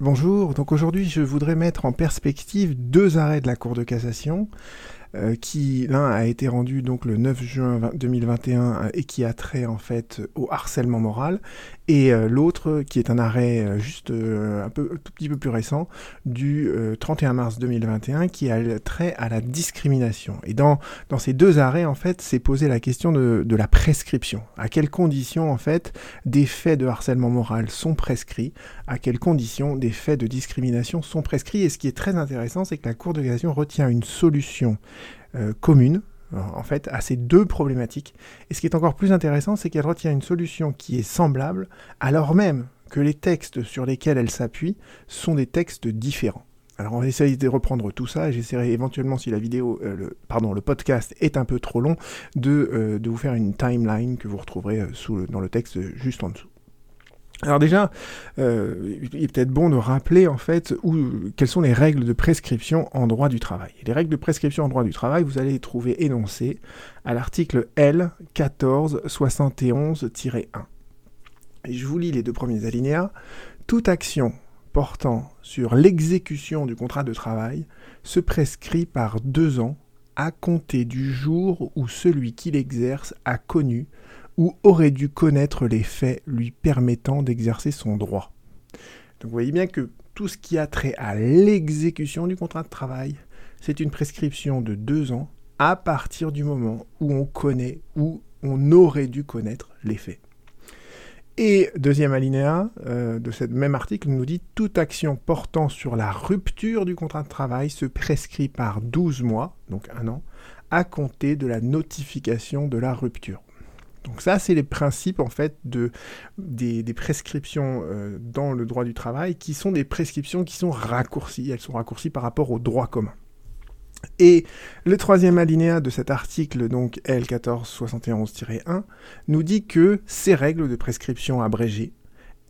Bonjour, 0.00 0.54
donc 0.54 0.72
aujourd'hui 0.72 1.04
je 1.04 1.20
voudrais 1.20 1.56
mettre 1.56 1.84
en 1.84 1.92
perspective 1.92 2.74
deux 2.74 3.18
arrêts 3.18 3.42
de 3.42 3.46
la 3.46 3.54
Cour 3.54 3.74
de 3.74 3.82
cassation. 3.82 4.48
Euh, 5.16 5.34
qui 5.34 5.88
l'un 5.88 6.08
a 6.08 6.26
été 6.26 6.46
rendu 6.46 6.82
donc 6.82 7.04
le 7.04 7.16
9 7.16 7.42
juin 7.42 7.90
2021 7.94 8.62
euh, 8.62 8.88
et 8.94 9.02
qui 9.02 9.24
a 9.24 9.32
trait 9.32 9.66
en 9.66 9.76
fait 9.76 10.22
au 10.36 10.46
harcèlement 10.52 11.00
moral, 11.00 11.40
et 11.88 12.12
euh, 12.12 12.28
l'autre 12.28 12.82
qui 12.88 13.00
est 13.00 13.10
un 13.10 13.18
arrêt 13.18 13.80
juste 13.80 14.12
un 14.12 14.70
peu 14.70 15.00
tout 15.02 15.12
petit 15.12 15.28
peu 15.28 15.36
plus 15.36 15.50
récent 15.50 15.88
du 16.26 16.70
31 17.00 17.32
mars 17.32 17.58
2021 17.58 18.28
qui 18.28 18.52
a 18.52 18.78
trait 18.78 19.14
à 19.18 19.28
la 19.28 19.40
discrimination. 19.40 20.36
Et 20.44 20.54
dans 20.54 20.78
dans 21.08 21.18
ces 21.18 21.32
deux 21.32 21.58
arrêts 21.58 21.84
en 21.84 21.96
fait, 21.96 22.20
c'est 22.20 22.38
posé 22.38 22.68
la 22.68 22.78
question 22.78 23.10
de, 23.10 23.42
de 23.44 23.56
la 23.56 23.66
prescription. 23.66 24.42
À 24.56 24.68
quelles 24.68 24.90
conditions 24.90 25.50
en 25.50 25.58
fait 25.58 25.92
des 26.24 26.46
faits 26.46 26.78
de 26.78 26.86
harcèlement 26.86 27.30
moral 27.30 27.68
sont 27.68 27.94
prescrits? 27.94 28.52
À 28.86 28.98
quelles 28.98 29.18
conditions 29.18 29.74
des 29.74 29.90
faits 29.90 30.20
de 30.20 30.28
discrimination 30.28 31.02
sont 31.02 31.22
prescrits? 31.22 31.62
Et 31.62 31.68
ce 31.68 31.78
qui 31.78 31.88
est 31.88 31.96
très 31.96 32.14
intéressant, 32.14 32.64
c'est 32.64 32.78
que 32.78 32.88
la 32.88 32.94
Cour 32.94 33.12
de 33.12 33.22
cassation 33.22 33.52
retient 33.52 33.88
une 33.88 34.04
solution 34.04 34.78
euh, 35.34 35.52
commune 35.60 36.02
en 36.32 36.62
fait, 36.62 36.88
à 36.92 37.00
ces 37.00 37.16
deux 37.16 37.44
problématiques. 37.44 38.14
Et 38.50 38.54
ce 38.54 38.60
qui 38.60 38.66
est 38.68 38.76
encore 38.76 38.94
plus 38.94 39.12
intéressant, 39.12 39.56
c'est 39.56 39.68
qu'elle 39.68 39.86
retient 39.86 40.12
une 40.12 40.22
solution 40.22 40.72
qui 40.72 40.96
est 40.96 41.02
semblable, 41.02 41.68
alors 41.98 42.36
même 42.36 42.68
que 42.88 43.00
les 43.00 43.14
textes 43.14 43.62
sur 43.62 43.86
lesquels 43.86 44.18
elle 44.18 44.30
s'appuie 44.30 44.76
sont 45.06 45.34
des 45.34 45.46
textes 45.46 45.88
différents. 45.88 46.44
Alors 46.78 46.94
on 46.94 47.00
va 47.00 47.06
essayer 47.06 47.36
de 47.36 47.48
reprendre 47.48 47.92
tout 47.92 48.06
ça 48.06 48.28
et 48.28 48.32
j'essaierai 48.32 48.72
éventuellement 48.72 49.18
si 49.18 49.30
la 49.30 49.38
vidéo, 49.38 49.78
euh, 49.82 49.96
le, 49.96 50.16
pardon, 50.28 50.54
le 50.54 50.60
podcast 50.60 51.14
est 51.20 51.36
un 51.36 51.44
peu 51.44 51.60
trop 51.60 51.80
long, 51.80 51.96
de, 52.36 52.70
euh, 52.72 52.98
vous 53.04 53.16
faire 53.16 53.34
une 53.34 53.54
timeline 53.54 54.16
que 54.16 54.28
vous 54.28 54.38
retrouverez 54.38 54.82
dans 55.28 55.40
le 55.40 55.48
texte 55.48 55.80
juste 55.96 56.24
en 56.24 56.30
dessous. 56.30 56.48
Alors 57.42 57.58
déjà, 57.58 57.90
euh, 58.38 58.98
il 59.12 59.24
est 59.24 59.32
peut-être 59.32 59.50
bon 59.50 59.70
de 59.70 59.76
rappeler 59.76 60.26
en 60.26 60.36
fait 60.36 60.74
quelles 61.36 61.48
sont 61.48 61.62
les 61.62 61.72
règles 61.72 62.04
de 62.04 62.12
prescription 62.12 62.90
en 62.92 63.06
droit 63.06 63.30
du 63.30 63.40
travail. 63.40 63.72
les 63.84 63.94
règles 63.94 64.10
de 64.10 64.16
prescription 64.16 64.64
en 64.64 64.68
droit 64.68 64.84
du 64.84 64.92
travail, 64.92 65.22
vous 65.22 65.38
allez 65.38 65.52
les 65.52 65.58
trouver 65.58 66.04
énoncées 66.04 66.58
à 67.04 67.14
l'article 67.14 67.68
L 67.76 68.10
1471-1. 68.36 70.44
Et 71.66 71.72
je 71.72 71.86
vous 71.86 71.98
lis 71.98 72.12
les 72.12 72.22
deux 72.22 72.34
premiers 72.34 72.66
alinéas. 72.66 73.10
Toute 73.66 73.88
action 73.88 74.34
portant 74.72 75.32
sur 75.42 75.74
l'exécution 75.74 76.66
du 76.66 76.76
contrat 76.76 77.04
de 77.04 77.14
travail 77.14 77.64
se 78.02 78.20
prescrit 78.20 78.86
par 78.86 79.20
deux 79.22 79.60
ans 79.60 79.76
à 80.16 80.30
compter 80.30 80.84
du 80.84 81.12
jour 81.12 81.72
où 81.74 81.88
celui 81.88 82.34
qui 82.34 82.50
l'exerce 82.50 83.14
a 83.24 83.38
connu 83.38 83.86
ou 84.40 84.56
aurait 84.62 84.90
dû 84.90 85.10
connaître 85.10 85.66
les 85.66 85.82
faits 85.82 86.22
lui 86.26 86.50
permettant 86.50 87.22
d'exercer 87.22 87.70
son 87.70 87.98
droit. 87.98 88.32
Donc 89.20 89.24
vous 89.24 89.30
voyez 89.30 89.52
bien 89.52 89.66
que 89.66 89.90
tout 90.14 90.28
ce 90.28 90.38
qui 90.38 90.56
a 90.56 90.66
trait 90.66 90.94
à 90.96 91.14
l'exécution 91.14 92.26
du 92.26 92.36
contrat 92.36 92.62
de 92.62 92.68
travail, 92.68 93.16
c'est 93.60 93.80
une 93.80 93.90
prescription 93.90 94.62
de 94.62 94.74
deux 94.74 95.12
ans 95.12 95.28
à 95.58 95.76
partir 95.76 96.32
du 96.32 96.42
moment 96.42 96.86
où 97.00 97.12
on 97.12 97.26
connaît 97.26 97.80
ou 97.96 98.22
on 98.42 98.72
aurait 98.72 99.08
dû 99.08 99.24
connaître 99.24 99.68
les 99.84 99.98
faits. 99.98 100.20
Et 101.36 101.68
deuxième 101.76 102.14
alinéa 102.14 102.70
euh, 102.86 103.18
de 103.18 103.30
ce 103.30 103.44
même 103.44 103.74
article 103.74 104.08
nous 104.08 104.24
dit 104.24 104.40
toute 104.54 104.78
action 104.78 105.16
portant 105.16 105.68
sur 105.68 105.96
la 105.96 106.10
rupture 106.10 106.86
du 106.86 106.94
contrat 106.94 107.24
de 107.24 107.28
travail 107.28 107.68
se 107.68 107.84
prescrit 107.84 108.48
par 108.48 108.80
12 108.80 109.22
mois, 109.22 109.54
donc 109.68 109.90
un 109.94 110.08
an, 110.08 110.22
à 110.70 110.84
compter 110.84 111.36
de 111.36 111.46
la 111.46 111.60
notification 111.60 112.68
de 112.68 112.78
la 112.78 112.94
rupture. 112.94 113.42
Donc 114.04 114.22
ça, 114.22 114.38
c'est 114.38 114.54
les 114.54 114.62
principes 114.62 115.20
en 115.20 115.28
fait 115.28 115.56
de, 115.64 115.90
des, 116.38 116.94
prescriptions 116.94 117.82
euh, 117.84 118.18
dans 118.18 118.52
le 118.52 118.64
droit 118.64 118.84
du 118.84 118.94
travail 118.94 119.34
qui 119.34 119.54
sont 119.54 119.72
des 119.72 119.84
prescriptions 119.84 120.44
qui 120.44 120.56
sont 120.56 120.70
raccourcies. 120.70 121.50
Elles 121.50 121.60
sont 121.60 121.74
raccourcies 121.74 122.10
par 122.10 122.22
rapport 122.22 122.50
au 122.50 122.58
droit 122.58 122.86
commun. 122.86 123.12
Et 124.18 124.46
le 124.86 124.96
troisième 124.96 125.36
alinéa 125.36 125.80
de 125.80 125.90
cet 125.90 126.10
article, 126.10 126.68
donc 126.68 127.00
L1471-1, 127.04 128.84
nous 129.28 129.42
dit 129.42 129.66
que 129.66 130.00
ces 130.06 130.34
règles 130.34 130.68
de 130.68 130.76
prescription 130.76 131.42
abrégées, 131.42 131.92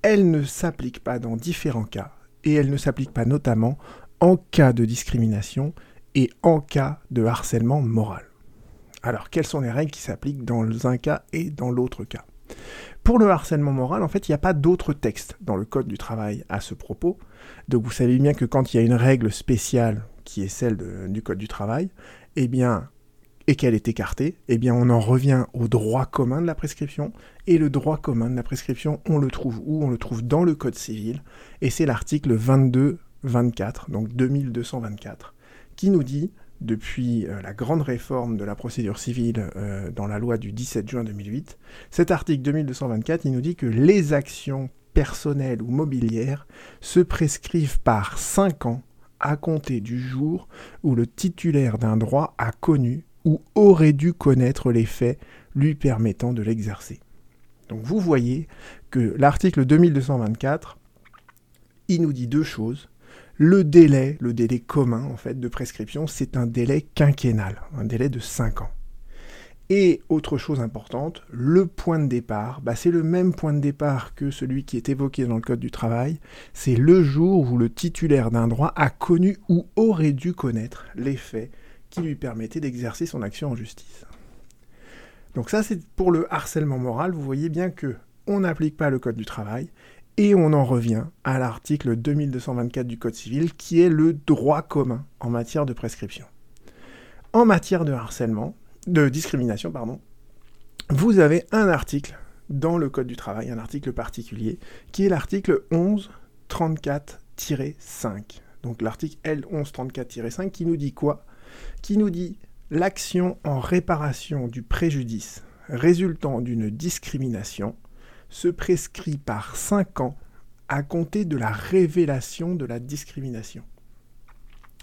elles 0.02 0.30
ne 0.30 0.44
s'appliquent 0.44 1.02
pas 1.02 1.18
dans 1.18 1.36
différents 1.36 1.84
cas, 1.84 2.12
et 2.44 2.54
elles 2.54 2.70
ne 2.70 2.76
s'appliquent 2.76 3.12
pas 3.12 3.24
notamment 3.24 3.78
en 4.20 4.36
cas 4.36 4.72
de 4.72 4.84
discrimination 4.84 5.74
et 6.14 6.30
en 6.42 6.60
cas 6.60 7.00
de 7.10 7.24
harcèlement 7.24 7.80
moral. 7.80 8.29
Alors, 9.02 9.30
quelles 9.30 9.46
sont 9.46 9.60
les 9.60 9.70
règles 9.70 9.90
qui 9.90 10.02
s'appliquent 10.02 10.44
dans 10.44 10.86
un 10.86 10.98
cas 10.98 11.22
et 11.32 11.50
dans 11.50 11.70
l'autre 11.70 12.04
cas? 12.04 12.24
Pour 13.02 13.18
le 13.18 13.30
harcèlement 13.30 13.72
moral, 13.72 14.02
en 14.02 14.08
fait, 14.08 14.28
il 14.28 14.32
n'y 14.32 14.36
a 14.36 14.38
pas 14.38 14.52
d'autre 14.52 14.92
texte 14.92 15.36
dans 15.40 15.56
le 15.56 15.64
Code 15.64 15.86
du 15.86 15.96
travail 15.96 16.44
à 16.48 16.60
ce 16.60 16.74
propos. 16.74 17.18
Donc, 17.68 17.84
vous 17.84 17.90
savez 17.90 18.18
bien 18.18 18.34
que 18.34 18.44
quand 18.44 18.74
il 18.74 18.76
y 18.76 18.80
a 18.80 18.82
une 18.82 18.94
règle 18.94 19.32
spéciale 19.32 20.04
qui 20.24 20.42
est 20.42 20.48
celle 20.48 20.76
du 21.08 21.22
Code 21.22 21.38
du 21.38 21.48
travail, 21.48 21.88
eh 22.36 22.46
bien, 22.46 22.88
et 23.46 23.56
qu'elle 23.56 23.74
est 23.74 23.88
écartée, 23.88 24.36
eh 24.48 24.58
bien, 24.58 24.74
on 24.74 24.90
en 24.90 25.00
revient 25.00 25.46
au 25.54 25.66
droit 25.66 26.04
commun 26.04 26.42
de 26.42 26.46
la 26.46 26.54
prescription. 26.54 27.12
Et 27.46 27.56
le 27.56 27.70
droit 27.70 27.96
commun 27.96 28.28
de 28.28 28.36
la 28.36 28.42
prescription, 28.42 29.00
on 29.08 29.18
le 29.18 29.30
trouve 29.30 29.60
où? 29.64 29.82
On 29.82 29.88
le 29.88 29.98
trouve 29.98 30.22
dans 30.22 30.44
le 30.44 30.54
Code 30.54 30.74
civil. 30.74 31.22
Et 31.62 31.70
c'est 31.70 31.86
l'article 31.86 32.36
22-24, 32.36 33.90
donc 33.90 34.08
2224, 34.12 35.34
qui 35.76 35.88
nous 35.88 36.02
dit 36.02 36.32
depuis 36.60 37.26
euh, 37.26 37.40
la 37.42 37.54
grande 37.54 37.82
réforme 37.82 38.36
de 38.36 38.44
la 38.44 38.54
procédure 38.54 38.98
civile 38.98 39.50
euh, 39.56 39.90
dans 39.90 40.06
la 40.06 40.18
loi 40.18 40.36
du 40.36 40.52
17 40.52 40.88
juin 40.88 41.04
2008, 41.04 41.58
cet 41.90 42.10
article 42.10 42.42
2224, 42.42 43.24
il 43.24 43.32
nous 43.32 43.40
dit 43.40 43.56
que 43.56 43.66
les 43.66 44.12
actions 44.12 44.70
personnelles 44.92 45.62
ou 45.62 45.70
mobilières 45.70 46.46
se 46.80 47.00
prescrivent 47.00 47.80
par 47.80 48.18
5 48.18 48.66
ans 48.66 48.82
à 49.20 49.36
compter 49.36 49.80
du 49.80 50.00
jour 50.00 50.48
où 50.82 50.94
le 50.94 51.06
titulaire 51.06 51.78
d'un 51.78 51.96
droit 51.96 52.34
a 52.38 52.52
connu 52.52 53.04
ou 53.24 53.40
aurait 53.54 53.92
dû 53.92 54.12
connaître 54.12 54.72
les 54.72 54.86
faits 54.86 55.18
lui 55.54 55.74
permettant 55.74 56.32
de 56.32 56.42
l'exercer. 56.42 57.00
Donc 57.68 57.82
vous 57.82 58.00
voyez 58.00 58.48
que 58.90 59.14
l'article 59.16 59.64
2224, 59.64 60.78
il 61.88 62.02
nous 62.02 62.12
dit 62.12 62.26
deux 62.26 62.42
choses. 62.42 62.89
Le 63.42 63.64
délai, 63.64 64.18
le 64.20 64.34
délai 64.34 64.60
commun 64.60 65.02
en 65.04 65.16
fait 65.16 65.40
de 65.40 65.48
prescription, 65.48 66.06
c'est 66.06 66.36
un 66.36 66.46
délai 66.46 66.82
quinquennal, 66.82 67.62
un 67.74 67.86
délai 67.86 68.10
de 68.10 68.18
5 68.18 68.60
ans. 68.60 68.68
Et 69.70 70.02
autre 70.10 70.36
chose 70.36 70.60
importante, 70.60 71.22
le 71.30 71.64
point 71.64 71.98
de 71.98 72.06
départ, 72.06 72.60
bah, 72.60 72.76
c'est 72.76 72.90
le 72.90 73.02
même 73.02 73.32
point 73.32 73.54
de 73.54 73.60
départ 73.60 74.14
que 74.14 74.30
celui 74.30 74.64
qui 74.64 74.76
est 74.76 74.90
évoqué 74.90 75.24
dans 75.24 75.36
le 75.36 75.40
Code 75.40 75.58
du 75.58 75.70
travail, 75.70 76.20
c'est 76.52 76.76
le 76.76 77.02
jour 77.02 77.50
où 77.50 77.56
le 77.56 77.70
titulaire 77.70 78.30
d'un 78.30 78.46
droit 78.46 78.74
a 78.76 78.90
connu 78.90 79.38
ou 79.48 79.66
aurait 79.74 80.12
dû 80.12 80.34
connaître 80.34 80.84
les 80.94 81.16
faits 81.16 81.50
qui 81.88 82.02
lui 82.02 82.16
permettaient 82.16 82.60
d'exercer 82.60 83.06
son 83.06 83.22
action 83.22 83.52
en 83.52 83.56
justice. 83.56 84.04
Donc 85.34 85.48
ça 85.48 85.62
c'est 85.62 85.82
pour 85.96 86.12
le 86.12 86.30
harcèlement 86.30 86.78
moral, 86.78 87.12
vous 87.12 87.22
voyez 87.22 87.48
bien 87.48 87.70
que 87.70 87.96
on 88.26 88.40
n'applique 88.40 88.76
pas 88.76 88.90
le 88.90 88.98
Code 88.98 89.16
du 89.16 89.24
travail 89.24 89.70
et 90.20 90.34
on 90.34 90.52
en 90.52 90.64
revient 90.66 91.04
à 91.24 91.38
l'article 91.38 91.96
2224 91.96 92.86
du 92.86 92.98
Code 92.98 93.14
civil 93.14 93.54
qui 93.54 93.80
est 93.80 93.88
le 93.88 94.12
droit 94.12 94.60
commun 94.60 95.06
en 95.18 95.30
matière 95.30 95.64
de 95.64 95.72
prescription. 95.72 96.26
En 97.32 97.46
matière 97.46 97.86
de 97.86 97.92
harcèlement, 97.92 98.54
de 98.86 99.08
discrimination, 99.08 99.72
pardon, 99.72 99.98
vous 100.90 101.20
avez 101.20 101.46
un 101.52 101.68
article 101.68 102.18
dans 102.50 102.76
le 102.76 102.90
Code 102.90 103.06
du 103.06 103.16
travail, 103.16 103.50
un 103.50 103.56
article 103.56 103.94
particulier, 103.94 104.58
qui 104.92 105.06
est 105.06 105.08
l'article 105.08 105.62
1134-5. 105.72 108.42
Donc 108.62 108.82
l'article 108.82 109.16
L1134-5 109.24 110.50
qui 110.50 110.66
nous 110.66 110.76
dit 110.76 110.92
quoi? 110.92 111.24
Qui 111.80 111.96
nous 111.96 112.10
dit 112.10 112.38
l'action 112.70 113.38
en 113.42 113.58
réparation 113.58 114.48
du 114.48 114.60
préjudice 114.60 115.44
résultant 115.70 116.42
d'une 116.42 116.68
discrimination 116.68 117.74
se 118.30 118.48
prescrit 118.48 119.18
par 119.18 119.56
5 119.56 120.00
ans 120.00 120.16
à 120.68 120.82
compter 120.82 121.24
de 121.24 121.36
la 121.36 121.50
révélation 121.50 122.54
de 122.54 122.64
la 122.64 122.78
discrimination. 122.78 123.62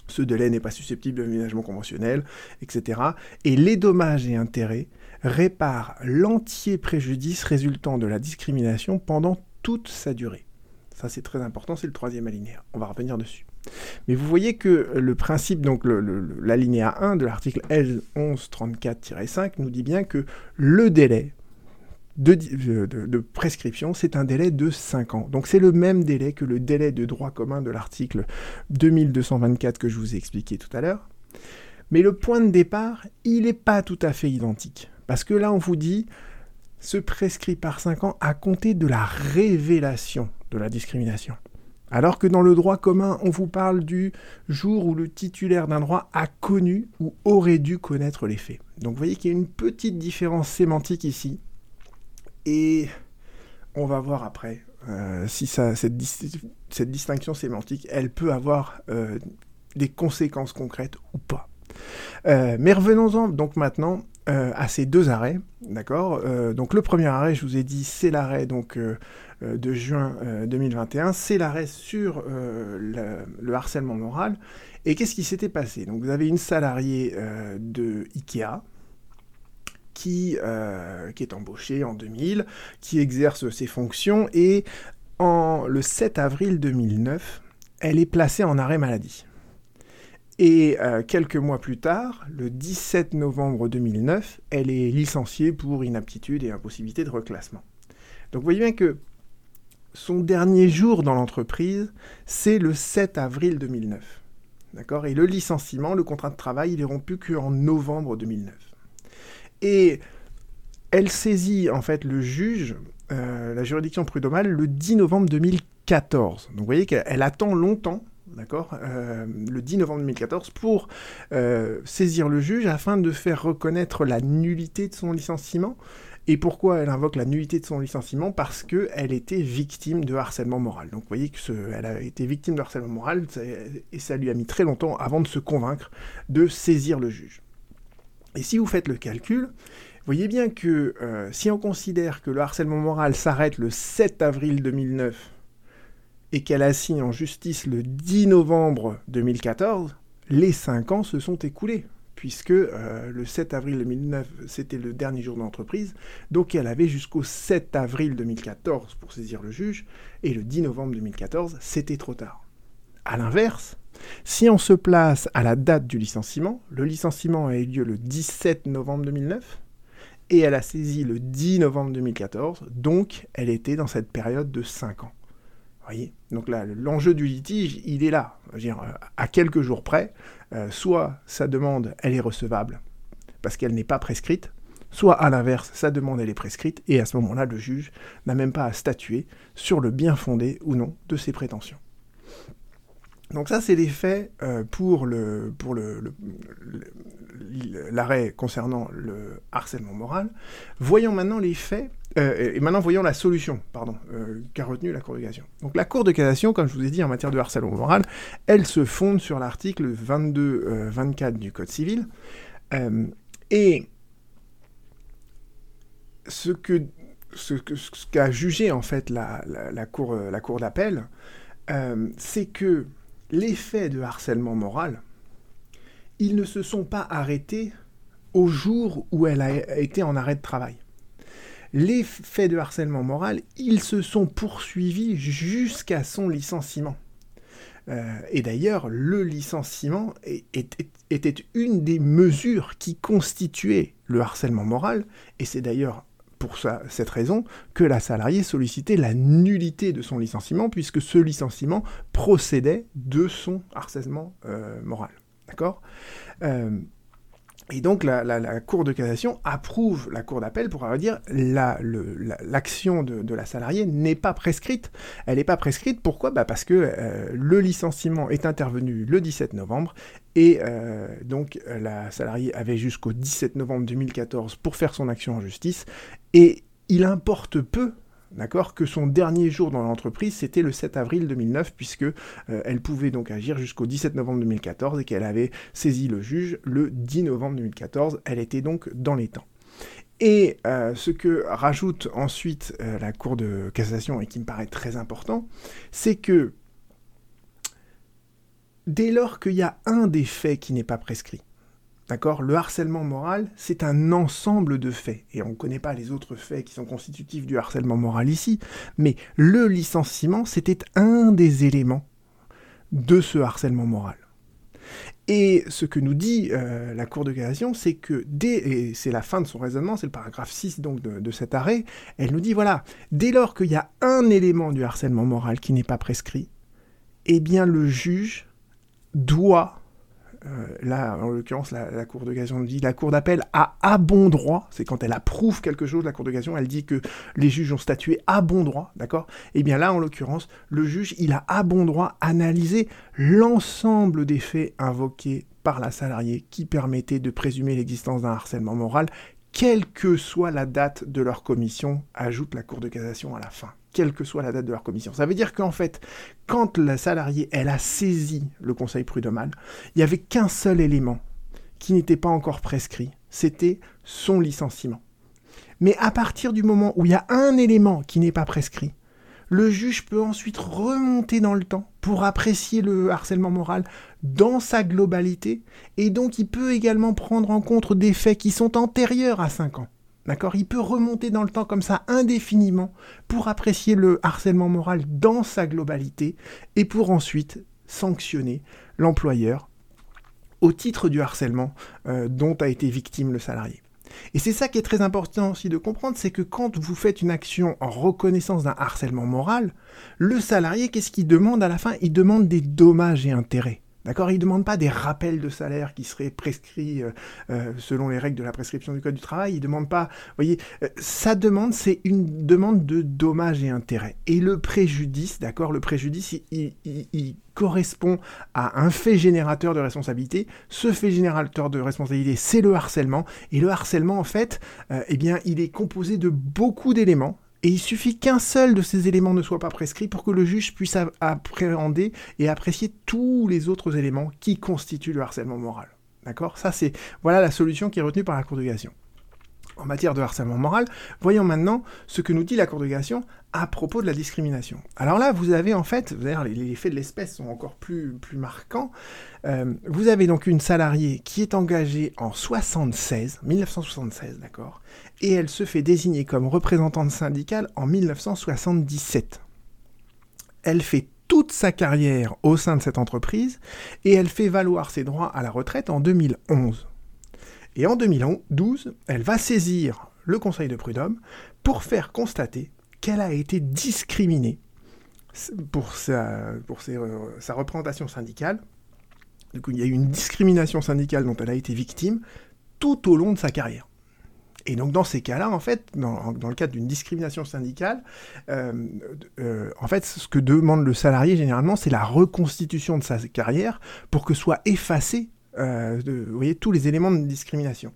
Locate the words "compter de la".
38.34-39.04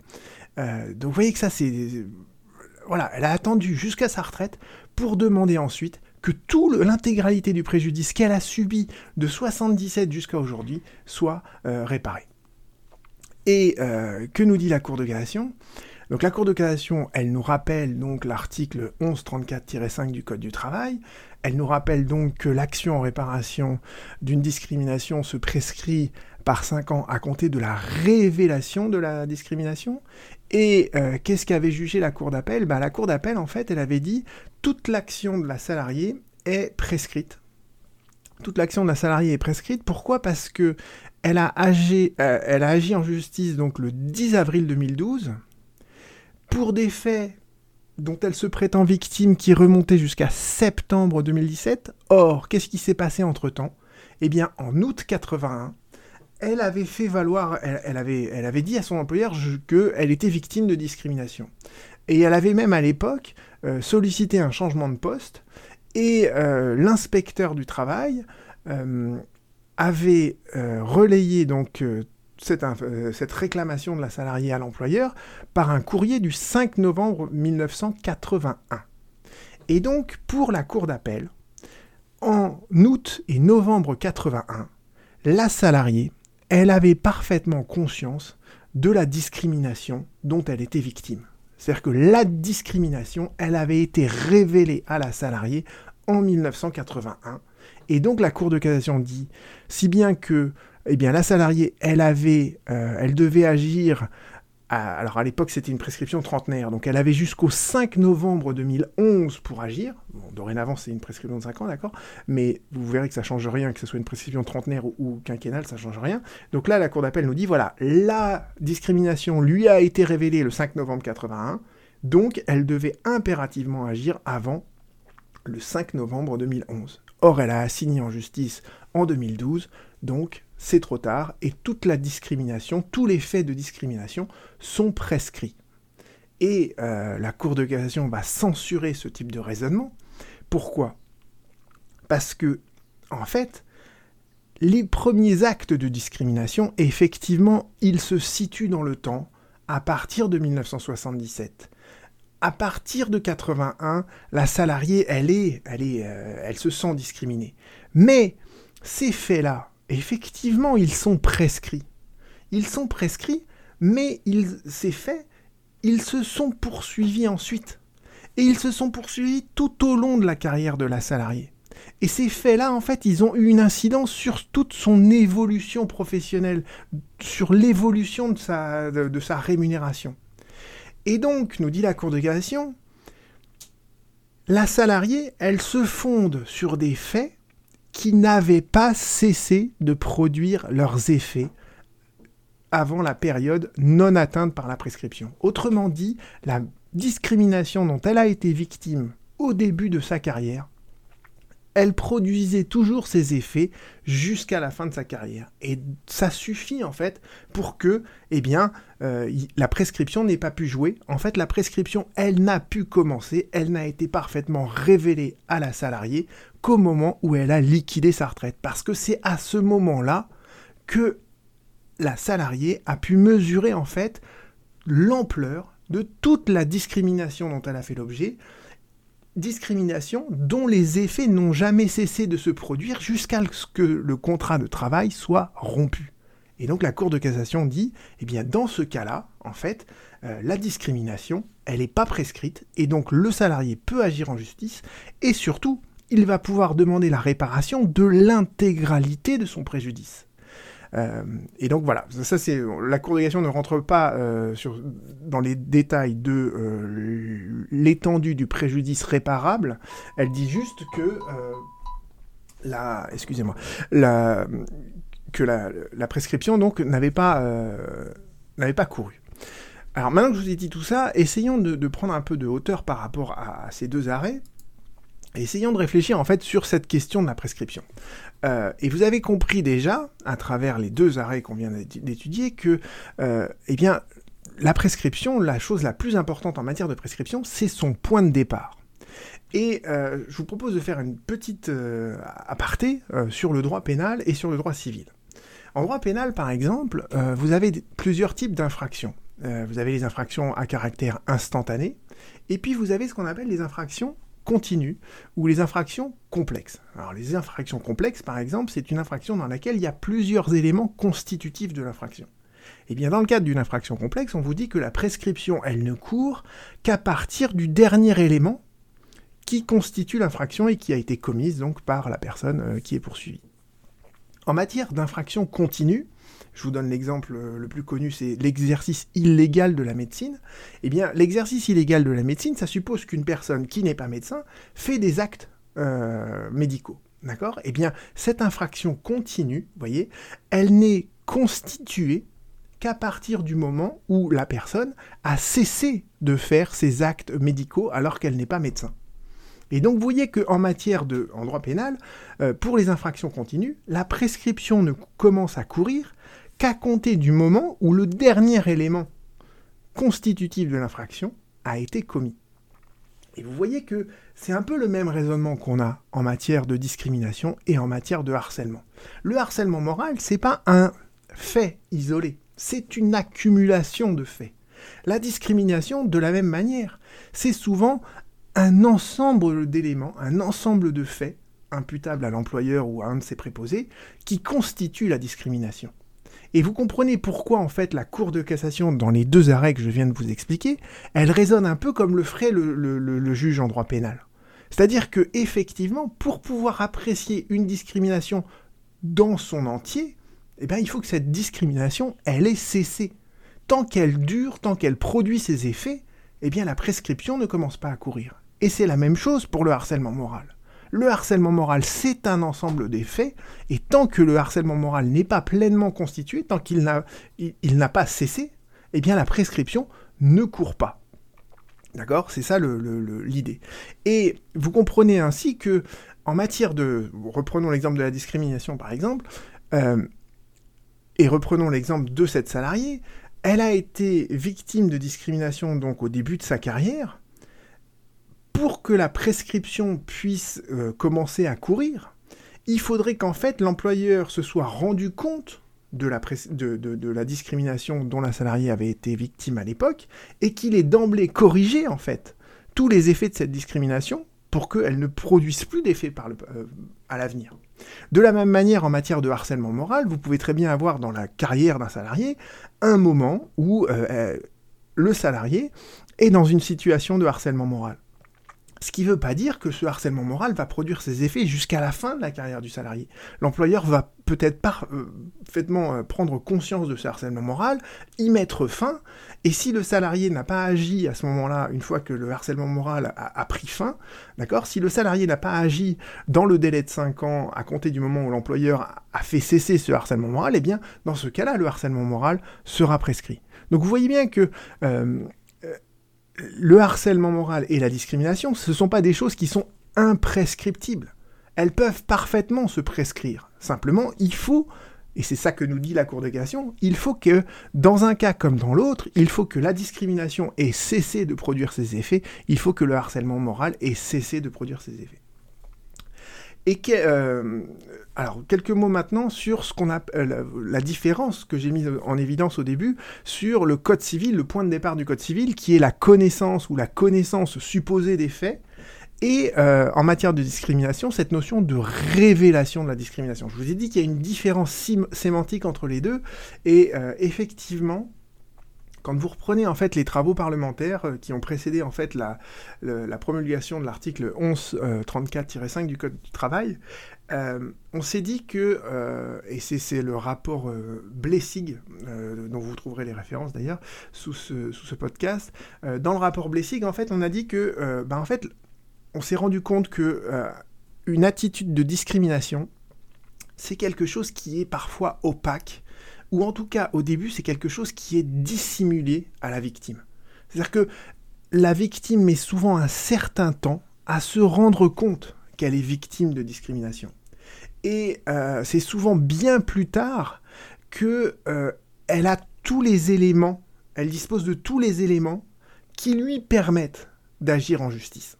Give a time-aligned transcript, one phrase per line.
[0.56, 2.04] donc vous voyez que ça, c'est
[2.86, 4.58] voilà, elle a attendu jusqu'à sa retraite
[4.96, 10.82] pour demander ensuite que toute l'intégralité du préjudice qu'elle a subi de 77 jusqu'à aujourd'hui
[11.04, 12.26] soit euh, réparée.
[13.46, 15.52] Et euh, que nous dit la Cour de cassation?
[16.10, 21.00] Donc la Cour de cassation, elle nous rappelle donc l'article 1134-5 du Code du travail.
[21.42, 23.80] Elle nous rappelle donc que l'action en réparation
[24.20, 26.12] d'une discrimination se prescrit
[26.42, 30.02] par 5 ans à compter de la révélation de la discrimination.
[30.50, 32.66] Et euh, qu'est-ce qu'avait jugé la Cour d'appel?
[32.66, 34.24] Bah, La Cour d'appel, en fait, elle avait dit
[34.60, 37.40] toute l'action de la salariée est prescrite.
[38.42, 39.84] Toute l'action de la salariée est prescrite.
[39.84, 40.20] Pourquoi?
[40.20, 40.76] Parce que
[41.22, 45.32] elle a, agi, euh, en justice le 10 avril 2012
[46.50, 47.32] pour des faits
[47.98, 51.92] dont elle se prétend victime qui remontaient jusqu'à septembre 2017.
[52.10, 53.76] Or, qu'est-ce qui s'est passé entre-temps?
[54.20, 55.74] Eh bien, en août 81,
[56.42, 59.32] elle avait fait valoir, elle, avait, dit à son employeur
[59.68, 61.48] qu'elle était victime de discrimination.
[62.08, 65.44] Et elle avait même à l'époque euh, sollicité un changement de poste,
[65.94, 68.24] et euh, l'inspecteur du travail
[68.68, 69.16] euh,
[69.76, 71.84] avait relayé donc
[72.38, 72.64] cette,
[73.12, 75.14] cette, réclamation de la salariée à l'employeur
[75.54, 78.82] par un courrier du 5 novembre 1981.
[79.68, 81.30] Et donc, pour la cour d'appel,
[82.20, 84.68] en août et novembre 81,
[85.24, 86.12] la salariée
[86.52, 88.38] elle avait parfaitement conscience
[88.74, 91.22] de la discrimination dont elle était victime.
[91.56, 95.64] C'est-à-dire que la discrimination, elle avait été révélée à la salariée
[96.08, 97.40] en 1981.
[97.88, 99.28] Et donc la Cour de cassation dit,
[99.68, 100.52] si bien que
[100.84, 104.08] eh bien, la salariée, elle, avait, euh, elle devait agir
[104.72, 109.60] alors à l'époque c'était une prescription trentenaire, donc elle avait jusqu'au 5 novembre 2011 pour
[109.60, 109.94] agir.
[110.14, 111.92] Bon, dorénavant c'est une prescription de 5 ans, d'accord
[112.26, 115.66] Mais vous verrez que ça change rien, que ce soit une prescription trentenaire ou, quinquennale,
[115.66, 116.22] ça change rien.
[116.52, 120.50] Donc là la Cour d'appel nous dit, voilà, la discrimination lui a été révélée le
[120.50, 121.60] 5 novembre 81,
[122.02, 124.64] donc elle devait impérativement agir avant
[125.44, 127.02] le 5 novembre 2011.
[127.20, 128.62] Or elle a assigné en justice
[128.94, 129.68] en 2012,
[130.02, 134.28] donc c'est trop tard et toute la discrimination, tous les faits de discrimination
[134.60, 135.56] sont prescrits.
[136.38, 139.92] Et euh, la Cour de cassation va censurer ce type de raisonnement.
[140.50, 140.94] Pourquoi?
[142.06, 142.60] Parce que,
[143.10, 143.64] en fait,
[144.60, 149.32] les premiers actes de discrimination, effectivement, ils se situent dans le temps
[149.66, 151.70] à partir de 1977.
[152.40, 157.56] À partir de 81, la salariée, elle est, elle est, euh, elle se sent discriminée.
[157.94, 158.36] Mais
[158.82, 161.84] ces faits-là, effectivement, ils sont prescrits.
[162.50, 163.44] Ils sont prescrits,
[163.80, 165.26] mais ils, ces faits,
[165.82, 167.80] ils se sont poursuivis ensuite.
[168.36, 171.52] Et ils se sont poursuivis tout au long de la carrière de la salariée.
[172.00, 176.64] Et ces faits-là, en fait, ils ont eu une incidence sur toute son évolution professionnelle,
[177.20, 180.16] sur l'évolution de sa, de, sa rémunération.
[181.06, 182.74] Et donc, nous dit la Cour de cassation,
[184.48, 187.32] la salariée, elle se fonde sur des faits
[187.92, 191.50] qui n'avaient pas cessé de produire leurs effets
[192.70, 195.32] avant la période non atteinte par la prescription.
[195.40, 196.62] Autrement dit, la
[196.94, 200.68] discrimination dont elle a été victime au début de sa carrière,
[201.74, 203.70] elle produisait toujours ses effets
[204.04, 205.50] jusqu'à la fin de sa carrière.
[205.60, 207.20] Et ça suffit en fait
[207.52, 210.96] pour que, eh bien, euh, la prescription n'ait pas pu jouer.
[211.08, 215.72] En fait, la prescription, elle n'a pu commencer, elle n'a été parfaitement révélée à la
[215.72, 216.26] salariée
[216.60, 218.56] qu'au moment où elle a liquidé sa retraite.
[218.60, 220.28] Parce que c'est à ce moment-là
[220.86, 221.18] que
[221.98, 224.20] la salariée a pu mesurer en fait
[224.86, 228.36] l'ampleur de toute la discrimination dont elle a fait l'objet,
[229.36, 234.58] discrimination dont les effets n'ont jamais cessé de se produire jusqu'à ce que le contrat
[234.58, 236.12] de travail soit rompu.
[236.58, 239.86] Et donc la Cour de cassation dit, eh bien dans ce cas-là, en fait,
[240.24, 244.82] euh, la discrimination, elle n'est pas prescrite, et donc le salarié peut agir en justice,
[245.22, 250.26] et surtout, il va pouvoir demander la réparation de l'intégralité de son préjudice.
[250.94, 251.22] Euh,
[251.58, 254.54] et donc voilà, ça c'est la Cour ne rentre pas euh,
[255.22, 259.78] dans les détails de euh, l'étendue du préjudice réparable.
[260.18, 261.18] Elle dit juste que
[262.64, 263.54] la, excusez-moi,
[263.90, 267.42] que la, prescription donc n'avait pas
[268.58, 269.20] n'avait pas couru.
[269.94, 272.46] Alors maintenant que je vous ai dit tout ça, essayons de, prendre un peu de
[272.46, 274.40] hauteur par rapport à ces deux arrêts
[275.34, 277.82] essayons de réfléchir en fait sur cette question de la prescription.
[278.44, 282.80] Euh, et vous avez compris déjà, à travers les deux arrêts qu'on vient d'étudier, que
[283.20, 284.00] euh, eh bien,
[284.58, 288.30] la prescription, la chose la plus importante en matière de prescription, c'est son point de
[288.30, 288.76] départ.
[289.54, 291.70] Et euh, je vous propose de faire une petite
[292.46, 295.06] aparté sur le droit pénal et sur le droit civil.
[295.74, 299.14] En droit pénal, par exemple, vous avez plusieurs types d'infractions.
[299.40, 301.96] vous avez les infractions à caractère instantané,
[302.48, 304.98] et puis vous avez ce qu'on appelle les infractions continue
[305.36, 306.80] ou les infractions complexes.
[306.96, 310.54] Alors les infractions complexes, par exemple, c'est une infraction dans laquelle il y a plusieurs
[310.54, 312.26] éléments constitutifs de l'infraction.
[312.88, 315.82] Eh bien dans le cadre d'une infraction complexe, on vous dit que la prescription, elle
[315.82, 316.44] ne court
[316.82, 318.62] qu'à partir du dernier élément
[319.46, 323.00] qui constitue l'infraction et qui a été commise donc par la personne euh, qui est
[323.00, 323.42] poursuivie.
[324.46, 326.06] En matière d'infraction continue,
[326.54, 330.38] je vous donne l'exemple euh, le plus connu, c'est l'exercice illégal de la médecine.
[330.82, 334.44] Eh bien, l'exercice illégal de la médecine, ça suppose qu'une personne qui n'est pas médecin
[334.74, 336.98] fait des actes euh, médicaux.
[337.22, 337.60] D'accord?
[337.64, 340.10] Eh bien, cette infraction continue, voyez,
[340.50, 342.26] elle n'est constituée
[342.80, 348.18] qu'à partir du moment où la personne a cessé de faire ses actes médicaux alors
[348.18, 348.92] qu'elle n'est pas médecin.
[349.70, 351.96] Et donc vous voyez qu'en matière de, droit pénal,
[352.40, 356.14] euh, pour les infractions continues, la prescription ne commence à courir
[356.62, 359.08] qu'à compter du moment où le dernier élément
[359.94, 362.36] constitutif de l'infraction a été commis.
[363.36, 366.76] Et vous voyez que c'est un peu le même raisonnement qu'on a en matière de
[366.76, 368.84] discrimination et en matière de harcèlement.
[369.24, 370.92] Le harcèlement moral, c'est pas un
[371.34, 374.52] fait isolé, c'est une accumulation de faits.
[375.04, 377.00] La discrimination, de la même manière,
[377.32, 378.02] c'est souvent
[378.54, 381.38] un ensemble d'éléments, un ensemble de faits
[381.72, 383.88] imputables à l'employeur ou à un de ses préposés
[384.24, 385.92] qui constituent la discrimination.
[386.54, 389.82] Et vous comprenez pourquoi, en fait, la Cour de cassation, dans les deux arrêts que
[389.82, 390.76] je viens de vous expliquer,
[391.14, 394.26] elle résonne un peu comme le ferait le, juge en droit pénal.
[394.70, 398.44] C'est-à-dire que, effectivement, pour pouvoir apprécier une discrimination
[399.02, 400.16] dans son entier,
[400.58, 403.12] eh bien, il faut que cette discrimination, elle ait cessé.
[403.66, 406.02] Tant qu'elle dure, tant qu'elle produit ses effets,
[406.42, 408.42] eh bien, la prescription ne commence pas à courir.
[408.60, 410.56] Et c'est la même chose pour le harcèlement moral.
[410.94, 413.34] Le harcèlement moral, c'est un ensemble des faits,
[413.70, 417.06] et tant que le harcèlement moral n'est pas pleinement constitué, tant qu'il n'a,
[417.38, 418.52] il, pas cessé,
[418.92, 419.88] eh bien la prescription
[420.20, 421.00] ne court pas.
[421.94, 422.30] D'accord?
[422.30, 423.60] C'est ça l'idée.
[424.04, 425.82] Et vous comprenez ainsi que,
[426.26, 429.26] en matière de, reprenons l'exemple de la discrimination par exemple,
[429.72, 430.06] euh,
[431.16, 433.00] Et reprenons l'exemple de cette salariée.
[433.42, 437.21] Elle a été victime de discrimination donc au début de sa carrière.
[438.52, 442.14] Pour que la prescription puisse euh, commencer à courir,
[442.66, 445.62] il faudrait qu'en fait l'employeur se soit rendu compte
[445.92, 450.08] de la, discrimination dont la salariée avait été victime à l'époque
[450.40, 452.34] et qu'il ait d'emblée corrigé en fait
[452.74, 456.64] tous les effets de cette discrimination pour qu'elle ne produise plus d'effets euh,
[457.08, 457.56] à l'avenir.
[458.12, 461.10] De la même manière, en matière de harcèlement moral, vous pouvez très bien avoir dans
[461.10, 462.36] la carrière d'un salarié
[462.80, 464.38] un moment où euh,
[464.94, 465.72] le salarié
[466.18, 467.98] est dans une situation de harcèlement moral.
[468.82, 471.80] Ce qui ne veut pas dire que ce harcèlement moral va produire ses effets jusqu'à
[471.80, 473.08] la fin de la carrière du salarié.
[473.40, 477.78] L'employeur va peut-être parfaitement euh, prendre conscience de ce harcèlement moral,
[478.18, 479.00] y mettre fin,
[479.44, 482.66] et si le salarié n'a pas agi à ce moment-là, une fois que le harcèlement
[482.66, 483.96] moral a, pris fin,
[484.36, 487.92] d'accord Si le salarié n'a pas agi dans le délai de 5 ans à compter
[487.92, 491.56] du moment où l'employeur a fait cesser ce harcèlement moral, eh bien, dans ce cas-là,
[491.56, 493.42] le harcèlement moral sera prescrit.
[493.70, 494.50] Donc vous voyez bien que
[494.84, 495.24] euh,
[496.36, 499.66] le harcèlement moral et la discrimination, ce ne sont pas des choses qui sont
[499.96, 501.14] imprescriptibles.
[501.56, 503.50] Elles peuvent parfaitement se prescrire.
[503.58, 504.66] Simplement, il faut,
[505.16, 507.42] et c'est ça que nous dit la Cour de cassation, il faut que,
[507.74, 511.72] dans un cas comme dans l'autre, il faut que la discrimination ait cessé de produire
[511.72, 515.20] ses effets, il faut que le harcèlement moral ait cessé de produire ses effets.
[516.64, 517.62] Et que, euh,
[518.14, 522.58] alors, quelques mots maintenant sur ce qu'on euh, la, différence que j'ai mise en évidence
[522.58, 525.78] au début sur le code civil, le point de départ du code civil, qui est
[525.78, 528.60] la connaissance ou la connaissance supposée des faits,
[529.22, 533.48] et euh, en matière de discrimination, cette notion de révélation de la discrimination.
[533.48, 536.20] Je vous ai dit qu'il y a une différence sémantique entre les deux,
[536.66, 538.10] et effectivement,
[539.02, 542.38] quand vous reprenez en fait les travaux parlementaires euh, qui ont précédé en fait la,
[543.18, 546.78] promulgation de l'article 1134-5 euh, du Code du travail,
[547.30, 548.80] euh, on s'est dit que,
[549.48, 550.70] et c'est le rapport
[551.12, 551.78] Blessig,
[552.48, 553.80] dont vous trouverez les références d'ailleurs
[554.12, 558.24] sous ce, podcast, dans le rapport Blessig, en fait, on a dit que, ben, en
[558.24, 558.46] fait,
[559.14, 560.52] on s'est rendu compte que
[561.06, 562.68] une attitude de discrimination,
[563.56, 565.82] c'est quelque chose qui est parfois opaque
[566.30, 570.02] ou en tout cas au début c'est quelque chose qui est dissimulé à la victime.
[570.48, 570.88] C'est-à-dire que
[571.52, 576.42] la victime met souvent un certain temps à se rendre compte qu'elle est victime de
[576.42, 577.12] discrimination.
[577.84, 580.42] Et euh, c'est souvent bien plus tard
[580.90, 581.70] que euh,
[582.08, 583.62] elle a tous les éléments,
[583.94, 585.46] elle dispose de tous les éléments
[585.96, 587.08] qui lui permettent
[587.40, 588.38] d'agir en justice.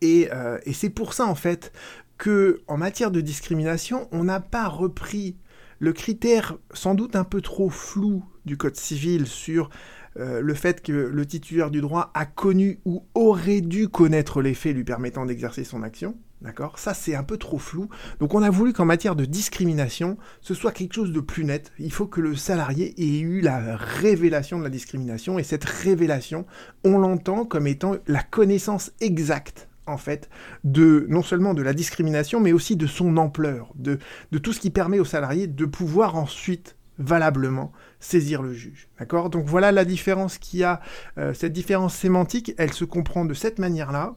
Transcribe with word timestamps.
Et, 0.00 0.28
euh, 0.32 0.60
et 0.64 0.72
c'est 0.72 0.90
pour 0.90 1.12
ça 1.12 1.26
en 1.26 1.34
fait 1.34 1.72
que 2.18 2.62
en 2.68 2.76
matière 2.76 3.10
de 3.10 3.20
discrimination, 3.20 4.06
on 4.12 4.22
n'a 4.22 4.38
pas 4.38 4.68
repris 4.68 5.34
le 5.80 5.92
critère 5.92 6.56
sans 6.72 6.94
doute 6.94 7.16
un 7.16 7.24
peu 7.24 7.40
trop 7.40 7.68
flou 7.68 8.24
du 8.44 8.56
Code 8.56 8.76
civil 8.76 9.26
sur 9.26 9.70
euh, 10.18 10.40
le 10.40 10.54
fait 10.54 10.82
que 10.82 10.92
le 10.92 11.26
titulaire 11.26 11.70
du 11.70 11.80
droit 11.80 12.10
a 12.14 12.26
connu 12.26 12.80
ou 12.84 13.04
aurait 13.14 13.60
dû 13.60 13.88
connaître 13.88 14.42
les 14.42 14.54
faits 14.54 14.74
lui 14.74 14.84
permettant 14.84 15.26
d'exercer 15.26 15.64
son 15.64 15.82
action. 15.82 16.16
D'accord? 16.42 16.78
Ça, 16.78 16.92
c'est 16.92 17.14
un 17.14 17.22
peu 17.22 17.38
trop 17.38 17.58
flou. 17.58 17.88
Donc, 18.20 18.34
on 18.34 18.42
a 18.42 18.50
voulu 18.50 18.72
qu'en 18.72 18.84
matière 18.84 19.16
de 19.16 19.24
discrimination, 19.24 20.18
ce 20.42 20.52
soit 20.52 20.72
quelque 20.72 20.94
chose 20.94 21.12
de 21.12 21.20
plus 21.20 21.44
net. 21.44 21.72
Il 21.78 21.92
faut 21.92 22.06
que 22.06 22.20
le 22.20 22.36
salarié 22.36 22.94
ait 22.98 23.20
eu 23.20 23.40
la 23.40 23.76
révélation 23.76 24.58
de 24.58 24.64
la 24.64 24.70
discrimination. 24.70 25.38
Et 25.38 25.42
cette 25.42 25.64
révélation, 25.64 26.44
on 26.84 26.98
l'entend 26.98 27.46
comme 27.46 27.66
étant 27.66 27.96
la 28.06 28.22
connaissance 28.22 28.92
exacte 29.00 29.68
en 29.86 29.96
fait, 29.96 30.28
de 30.64 31.06
non 31.08 31.22
seulement 31.22 31.54
de 31.54 31.62
la 31.62 31.72
discrimination, 31.72 32.40
mais 32.40 32.52
aussi 32.52 32.76
de 32.76 32.86
son 32.86 33.16
ampleur, 33.16 33.72
de, 33.76 33.98
tout 34.42 34.52
ce 34.52 34.60
qui 34.60 34.70
permet 34.70 34.98
aux 34.98 35.04
salariés 35.04 35.46
de 35.46 35.64
pouvoir 35.64 36.16
ensuite 36.16 36.75
valablement 36.98 37.72
saisir 38.00 38.42
le 38.42 38.52
juge. 38.52 38.88
D'accord? 38.98 39.30
Donc 39.30 39.46
voilà 39.46 39.72
la 39.72 39.84
différence 39.84 40.38
qu'il 40.38 40.60
y 40.60 40.64
a, 40.64 40.80
euh, 41.18 41.34
cette 41.34 41.52
différence 41.52 41.94
sémantique, 41.94 42.54
elle 42.58 42.72
se 42.72 42.84
comprend 42.84 43.24
de 43.24 43.34
cette 43.34 43.58
manière-là. 43.58 44.14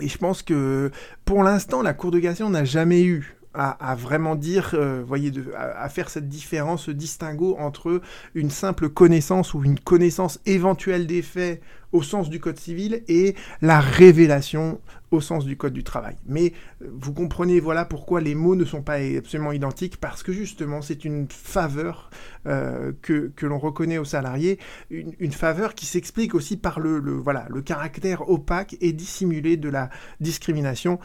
Et 0.00 0.08
je 0.08 0.18
pense 0.18 0.42
que 0.42 0.90
pour 1.24 1.42
l'instant, 1.42 1.82
la 1.82 1.92
Cour 1.92 2.10
de 2.10 2.20
cassation 2.20 2.48
n'a 2.50 2.64
jamais 2.64 3.04
eu 3.04 3.36
à, 3.52 3.96
vraiment 3.96 4.36
dire, 4.36 4.70
euh, 4.74 5.02
voyez, 5.04 5.32
de, 5.32 5.52
à, 5.56 5.88
faire 5.88 6.08
cette 6.08 6.28
différence, 6.28 6.84
ce 6.84 6.90
distinguo 6.92 7.56
entre 7.58 8.00
une 8.34 8.50
simple 8.50 8.88
connaissance 8.88 9.54
ou 9.54 9.64
une 9.64 9.78
connaissance 9.78 10.38
éventuelle 10.46 11.06
des 11.06 11.20
faits 11.20 11.60
au 11.90 12.02
sens 12.02 12.30
du 12.30 12.38
Code 12.38 12.58
civil 12.58 13.02
et 13.08 13.34
la 13.60 13.80
révélation 13.80 14.80
au 15.10 15.20
sens 15.20 15.44
du 15.44 15.56
Code 15.56 15.72
du 15.72 15.84
travail. 15.84 16.16
Mais 16.26 16.52
euh, 16.82 16.88
vous 16.92 17.12
comprenez, 17.12 17.60
voilà 17.60 17.84
pourquoi 17.84 18.20
les 18.20 18.34
mots 18.34 18.56
ne 18.56 18.64
sont 18.64 18.82
pas 18.82 18.96
absolument 19.16 19.52
identiques, 19.52 19.96
parce 19.98 20.22
que 20.22 20.32
justement, 20.32 20.82
c'est 20.82 21.04
une 21.04 21.26
faveur 21.28 22.10
euh, 22.46 22.92
que, 23.02 23.32
l'on 23.42 23.58
reconnaît 23.58 23.98
aux 23.98 24.04
salariés, 24.04 24.58
une, 24.90 25.32
faveur 25.32 25.74
qui 25.74 25.86
s'explique 25.86 26.34
aussi 26.34 26.56
par 26.56 26.80
le, 26.80 26.98
voilà, 27.12 27.46
le 27.50 27.62
caractère 27.62 28.28
opaque 28.28 28.76
et 28.80 28.92
dissimulé 28.92 29.56
de 29.56 29.68
la 29.68 29.90
discrimination, 30.20 30.98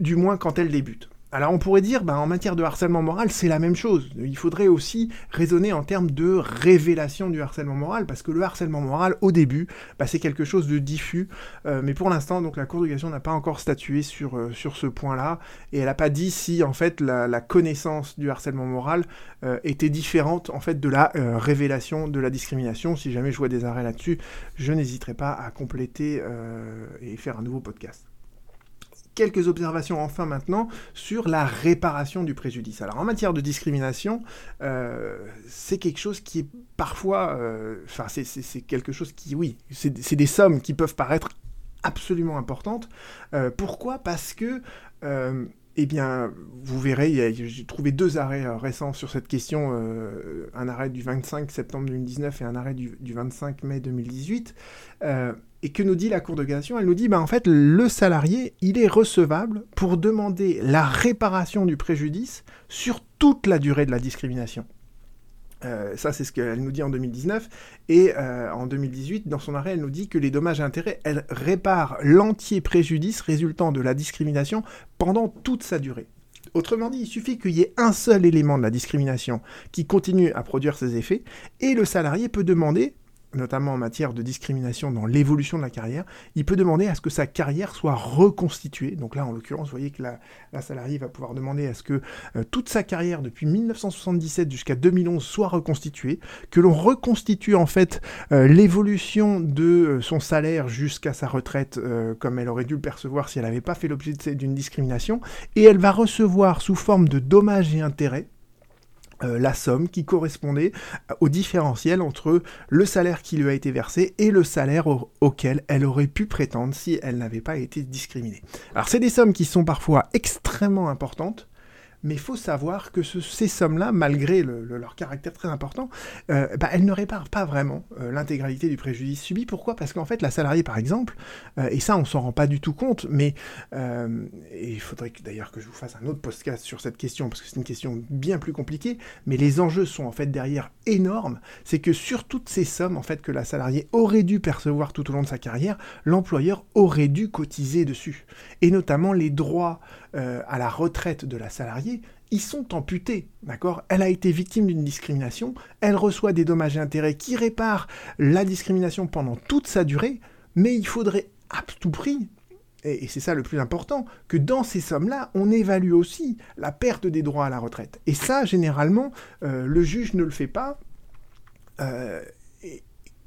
du 0.00 0.16
moins 0.16 0.36
quand 0.36 0.58
elle 0.58 0.70
débute. 0.70 1.08
Alors 1.34 1.52
on 1.52 1.58
pourrait 1.58 1.80
dire, 1.80 2.04
ben, 2.04 2.14
en 2.14 2.28
matière 2.28 2.54
de 2.54 2.62
harcèlement 2.62 3.02
moral, 3.02 3.28
c'est 3.28 3.48
la 3.48 3.58
même 3.58 3.74
chose. 3.74 4.08
Il 4.16 4.36
faudrait 4.36 4.68
aussi 4.68 5.10
raisonner 5.30 5.72
en 5.72 5.82
termes 5.82 6.12
de 6.12 6.34
révélation 6.36 7.28
du 7.28 7.42
harcèlement 7.42 7.74
moral, 7.74 8.06
parce 8.06 8.22
que 8.22 8.30
le 8.30 8.40
harcèlement 8.40 8.80
moral, 8.80 9.16
au 9.20 9.32
début, 9.32 9.66
ben, 9.98 10.06
c'est 10.06 10.20
quelque 10.20 10.44
chose 10.44 10.68
de 10.68 10.78
diffus. 10.78 11.28
Euh, 11.66 11.82
mais 11.82 11.92
pour 11.92 12.08
l'instant, 12.08 12.40
donc 12.40 12.56
la 12.56 12.66
Cour 12.66 12.82
de 12.82 12.86
cassation 12.86 13.10
n'a 13.10 13.18
pas 13.18 13.32
encore 13.32 13.58
statué 13.58 14.02
sur, 14.02 14.38
euh, 14.38 14.52
ce 14.52 14.86
point-là, 14.86 15.40
et 15.72 15.80
elle 15.80 15.86
n'a 15.86 15.94
pas 15.94 16.08
dit 16.08 16.30
si 16.30 16.62
en 16.62 16.72
fait 16.72 17.00
la, 17.00 17.40
connaissance 17.40 18.16
du 18.16 18.30
harcèlement 18.30 18.66
moral 18.66 19.02
euh, 19.44 19.58
était 19.64 19.88
différente 19.88 20.50
en 20.50 20.60
fait 20.60 20.78
de 20.78 20.88
la 20.88 21.10
révélation 21.16 22.06
de 22.06 22.20
la 22.20 22.30
discrimination. 22.30 22.94
Si 22.94 23.10
jamais 23.10 23.32
je 23.32 23.38
vois 23.38 23.48
des 23.48 23.64
arrêts 23.64 23.82
là-dessus, 23.82 24.18
je 24.54 24.72
n'hésiterai 24.72 25.14
pas 25.14 25.32
à 25.32 25.50
compléter 25.50 26.22
et 27.00 27.16
faire 27.16 27.40
un 27.40 27.42
nouveau 27.42 27.58
podcast 27.58 28.13
quelques 29.14 29.48
observations 29.48 30.00
enfin 30.00 30.26
maintenant 30.26 30.68
sur 30.92 31.28
la 31.28 31.44
réparation 31.44 32.24
du 32.24 32.34
préjudice. 32.34 32.82
Alors 32.82 32.98
en 32.98 33.04
matière 33.04 33.32
de 33.32 33.40
discrimination, 33.40 34.22
euh, 34.62 35.18
c'est 35.48 35.78
quelque 35.78 35.98
chose 35.98 36.20
qui 36.20 36.40
est 36.40 36.46
parfois, 36.76 37.36
euh, 37.38 37.82
enfin 37.84 38.06
c'est 38.08 38.60
quelque 38.62 38.92
chose 38.92 39.12
qui, 39.12 39.34
oui, 39.34 39.56
c'est 39.70 40.16
des 40.16 40.26
sommes 40.26 40.60
qui 40.60 40.74
peuvent 40.74 40.94
paraître 40.94 41.28
absolument 41.82 42.38
importantes. 42.38 42.88
Euh, 43.34 43.50
pourquoi? 43.50 43.98
Parce 43.98 44.34
que 44.34 44.62
eh 45.76 45.86
bien, 45.86 46.32
vous 46.62 46.80
verrez, 46.80 47.34
j'ai 47.34 47.64
trouvé 47.66 47.92
deux 47.92 48.16
arrêts 48.16 48.48
récents 48.56 48.94
sur 48.94 49.10
cette 49.10 49.28
question, 49.28 49.72
un 50.54 50.68
arrêt 50.68 50.88
du 50.88 51.02
25 51.02 51.50
septembre 51.50 51.86
2019 51.86 52.40
et 52.40 52.44
un 52.44 52.54
arrêt 52.54 52.74
du, 52.74 52.96
25 53.00 53.64
mai 53.64 53.80
2018. 53.80 54.54
Euh, 55.02 55.32
et 55.64 55.70
que 55.70 55.82
nous 55.82 55.94
dit 55.94 56.10
la 56.10 56.20
Cour 56.20 56.36
de 56.36 56.44
cassation? 56.44 56.78
Elle 56.78 56.84
nous 56.84 56.94
dit, 56.94 57.08
bah, 57.08 57.18
en 57.18 57.26
fait, 57.26 57.46
le 57.46 57.88
salarié, 57.88 58.52
il 58.60 58.78
est 58.78 58.86
recevable 58.86 59.64
pour 59.74 59.96
demander 59.96 60.60
la 60.62 60.84
réparation 60.84 61.64
du 61.64 61.78
préjudice 61.78 62.44
sur 62.68 63.00
toute 63.18 63.46
la 63.46 63.58
durée 63.58 63.86
de 63.86 63.90
la 63.90 63.98
discrimination. 63.98 64.66
Euh, 65.64 65.96
ça, 65.96 66.12
c'est 66.12 66.24
ce 66.24 66.32
qu'elle 66.32 66.60
nous 66.60 66.70
dit 66.70 66.82
en 66.82 66.90
2019. 66.90 67.48
Et 67.88 68.12
euh, 68.14 68.52
en 68.52 68.66
2018, 68.66 69.26
dans 69.26 69.38
son 69.38 69.54
arrêt, 69.54 69.72
elle 69.72 69.80
nous 69.80 69.88
dit 69.88 70.08
que 70.08 70.18
les 70.18 70.30
dommages 70.30 70.60
et 70.60 70.62
intérêts, 70.62 71.00
elle 71.02 71.24
répare 71.30 71.96
l'entier 72.02 72.60
préjudice 72.60 73.22
résultant 73.22 73.72
de 73.72 73.80
la 73.80 73.94
discrimination 73.94 74.62
pendant 74.98 75.28
toute 75.28 75.62
sa 75.62 75.78
durée. 75.78 76.06
Autrement 76.52 76.90
dit, 76.90 76.98
il 76.98 77.06
suffit 77.06 77.38
qu'il 77.38 77.52
y 77.52 77.62
ait 77.62 77.72
un 77.78 77.92
seul 77.92 78.26
élément 78.26 78.58
de 78.58 78.62
la 78.62 78.70
discrimination 78.70 79.40
qui 79.72 79.86
continue 79.86 80.30
à 80.32 80.42
produire 80.42 80.76
ses 80.76 80.96
effets, 80.96 81.22
et 81.60 81.72
le 81.72 81.86
salarié 81.86 82.28
peut 82.28 82.44
demander 82.44 82.94
notamment 83.36 83.72
en 83.72 83.76
matière 83.76 84.12
de 84.12 84.22
discrimination 84.22 84.90
dans 84.90 85.06
l'évolution 85.06 85.58
de 85.58 85.62
la 85.62 85.70
carrière, 85.70 86.04
il 86.34 86.44
peut 86.44 86.56
demander 86.56 86.86
à 86.86 86.94
ce 86.94 87.00
que 87.00 87.10
sa 87.10 87.26
carrière 87.26 87.74
soit 87.74 87.94
reconstituée. 87.94 88.96
Donc 88.96 89.16
là, 89.16 89.26
en 89.26 89.32
l'occurrence, 89.32 89.68
vous 89.68 89.76
voyez 89.76 89.90
que 89.90 90.02
la, 90.02 90.62
salariée 90.62 90.98
va 90.98 91.08
pouvoir 91.08 91.34
demander 91.34 91.66
à 91.66 91.74
ce 91.74 91.82
que 91.82 92.00
euh, 92.36 92.44
toute 92.50 92.68
sa 92.68 92.82
carrière 92.82 93.22
depuis 93.22 93.46
1977 93.46 94.50
jusqu'à 94.50 94.74
2011 94.74 95.22
soit 95.22 95.48
reconstituée, 95.48 96.20
que 96.50 96.60
l'on 96.60 96.72
reconstitue 96.72 97.54
en 97.54 97.66
fait 97.66 98.00
euh, 98.32 98.46
l'évolution 98.46 99.40
de 99.40 99.64
euh, 99.64 100.00
son 100.00 100.20
salaire 100.20 100.68
jusqu'à 100.68 101.12
sa 101.12 101.26
retraite 101.26 101.80
comme 102.18 102.38
elle 102.38 102.48
aurait 102.48 102.64
dû 102.64 102.74
le 102.74 102.80
percevoir 102.80 103.28
si 103.28 103.38
elle 103.38 103.44
n'avait 103.44 103.60
pas 103.60 103.74
fait 103.74 103.88
l'objet 103.88 104.12
d'une 104.34 104.54
discrimination, 104.54 105.20
et 105.56 105.64
elle 105.64 105.78
va 105.78 105.90
recevoir 105.90 106.60
sous 106.60 106.74
forme 106.74 107.08
de 107.08 107.18
dommages 107.18 107.74
et 107.74 107.80
intérêts 107.80 108.28
euh, 109.24 109.38
la 109.38 109.54
somme 109.54 109.88
qui 109.88 110.04
correspondait 110.04 110.72
au 111.20 111.28
différentiel 111.28 112.02
entre 112.02 112.42
le 112.68 112.86
salaire 112.86 113.22
qui 113.22 113.36
lui 113.36 113.48
a 113.48 113.52
été 113.52 113.70
versé 113.72 114.14
et 114.18 114.30
le 114.30 114.44
salaire 114.44 114.86
auquel 115.20 115.62
elle 115.68 115.84
aurait 115.84 116.06
pu 116.06 116.26
prétendre 116.26 116.74
si 116.74 116.98
elle 117.02 117.18
n'avait 117.18 117.40
pas 117.40 117.56
été 117.56 117.82
discriminée. 117.82 118.42
Alors 118.74 118.88
c'est 118.88 119.00
des 119.00 119.10
sommes 119.10 119.32
qui 119.32 119.44
sont 119.44 119.64
parfois 119.64 120.04
extrêmement 120.12 120.88
importantes, 120.88 121.48
mais 122.04 122.14
il 122.14 122.20
faut 122.20 122.36
savoir 122.36 122.92
que 122.92 123.02
ces 123.02 123.48
sommes-là, 123.48 123.90
malgré 123.90 124.42
leur 124.42 124.94
caractère 124.94 125.32
très 125.32 125.48
important, 125.48 125.88
euh, 126.30 126.56
bah, 126.58 126.68
elles 126.70 126.84
ne 126.84 126.92
réparent 126.92 127.30
pas 127.30 127.44
vraiment 127.46 127.84
euh, 127.98 128.12
l'intégralité 128.12 128.68
du 128.68 128.76
préjudice 128.76 129.22
subi. 129.22 129.46
Pourquoi? 129.46 129.74
Parce 129.74 129.92
qu'en 129.92 130.04
fait, 130.04 130.22
la 130.22 130.30
salariée, 130.30 130.62
par 130.62 130.78
exemple, 130.78 131.16
euh, 131.58 131.68
et 131.70 131.80
ça, 131.80 131.96
on 131.96 132.04
s'en 132.04 132.20
rend 132.20 132.32
pas 132.32 132.46
du 132.46 132.60
tout 132.60 132.74
compte, 132.74 133.06
mais 133.08 133.34
il 134.54 134.80
faudrait 134.80 135.12
d'ailleurs 135.24 135.50
que 135.50 135.60
je 135.60 135.66
vous 135.66 135.72
fasse 135.72 135.96
un 136.00 136.06
autre 136.06 136.20
podcast 136.20 136.62
sur 136.62 136.80
cette 136.80 136.96
question, 136.96 137.28
parce 137.28 137.40
que 137.40 137.48
c'est 137.48 137.56
une 137.56 137.64
question 137.64 138.02
bien 138.10 138.38
plus 138.38 138.52
compliquée, 138.52 138.98
mais 139.26 139.36
les 139.36 139.60
enjeux 139.60 139.86
sont 139.86 140.04
en 140.04 140.12
fait 140.12 140.26
derrière 140.26 140.70
énormes. 140.86 141.40
C'est 141.64 141.78
que 141.78 141.92
sur 141.92 142.24
toutes 142.24 142.48
ces 142.50 142.64
sommes, 142.64 142.98
en 142.98 143.02
fait, 143.02 143.22
que 143.22 143.32
la 143.32 143.44
salariée 143.44 143.88
aurait 143.92 144.22
dû 144.22 144.40
percevoir 144.40 144.92
tout 144.92 145.10
au 145.10 145.14
long 145.14 145.22
de 145.22 145.26
sa 145.26 145.38
carrière, 145.38 145.78
l'employeur 146.04 146.64
aurait 146.74 147.08
dû 147.08 147.30
cotiser 147.30 147.84
dessus. 147.86 148.26
Et 148.60 148.70
notamment 148.70 149.12
les 149.14 149.30
droits 149.30 149.80
à 150.14 150.58
la 150.58 150.68
retraite 150.68 151.24
de 151.24 151.36
la 151.36 151.50
salariée 151.50 152.00
ils 152.34 152.40
sont 152.40 152.74
amputés, 152.74 153.28
Elle 153.88 154.02
a 154.02 154.08
été 154.08 154.32
victime 154.32 154.66
d'une 154.66 154.82
discrimination, 154.82 155.54
elle 155.80 155.94
reçoit 155.94 156.32
des 156.32 156.44
dommages 156.44 156.76
et 156.76 156.80
intérêts 156.80 157.14
qui 157.14 157.36
réparent 157.36 157.86
la 158.18 158.44
discrimination 158.44 159.06
pendant 159.06 159.36
toute 159.36 159.68
sa 159.68 159.84
durée, 159.84 160.20
mais 160.56 160.74
il 160.74 160.86
faudrait 160.86 161.28
à 161.48 161.62
tout 161.78 161.90
prix, 161.90 162.28
et, 162.82 163.06
c'est 163.06 163.20
ça 163.20 163.34
le 163.34 163.44
plus 163.44 163.60
important, 163.60 164.04
que 164.26 164.36
dans 164.36 164.64
ces 164.64 164.80
sommes-là, 164.80 165.30
on 165.34 165.52
évalue 165.52 165.92
aussi 165.92 166.36
la 166.56 166.72
perte 166.72 167.06
des 167.06 167.22
droits 167.22 167.46
à 167.46 167.50
la 167.50 167.60
retraite. 167.60 168.00
Et 168.06 168.14
ça, 168.14 168.44
généralement, 168.44 169.12
euh, 169.44 169.64
le 169.66 169.82
juge 169.84 170.14
ne 170.14 170.24
le 170.24 170.30
fait 170.30 170.48
pas. 170.48 170.80
Euh, 171.80 172.20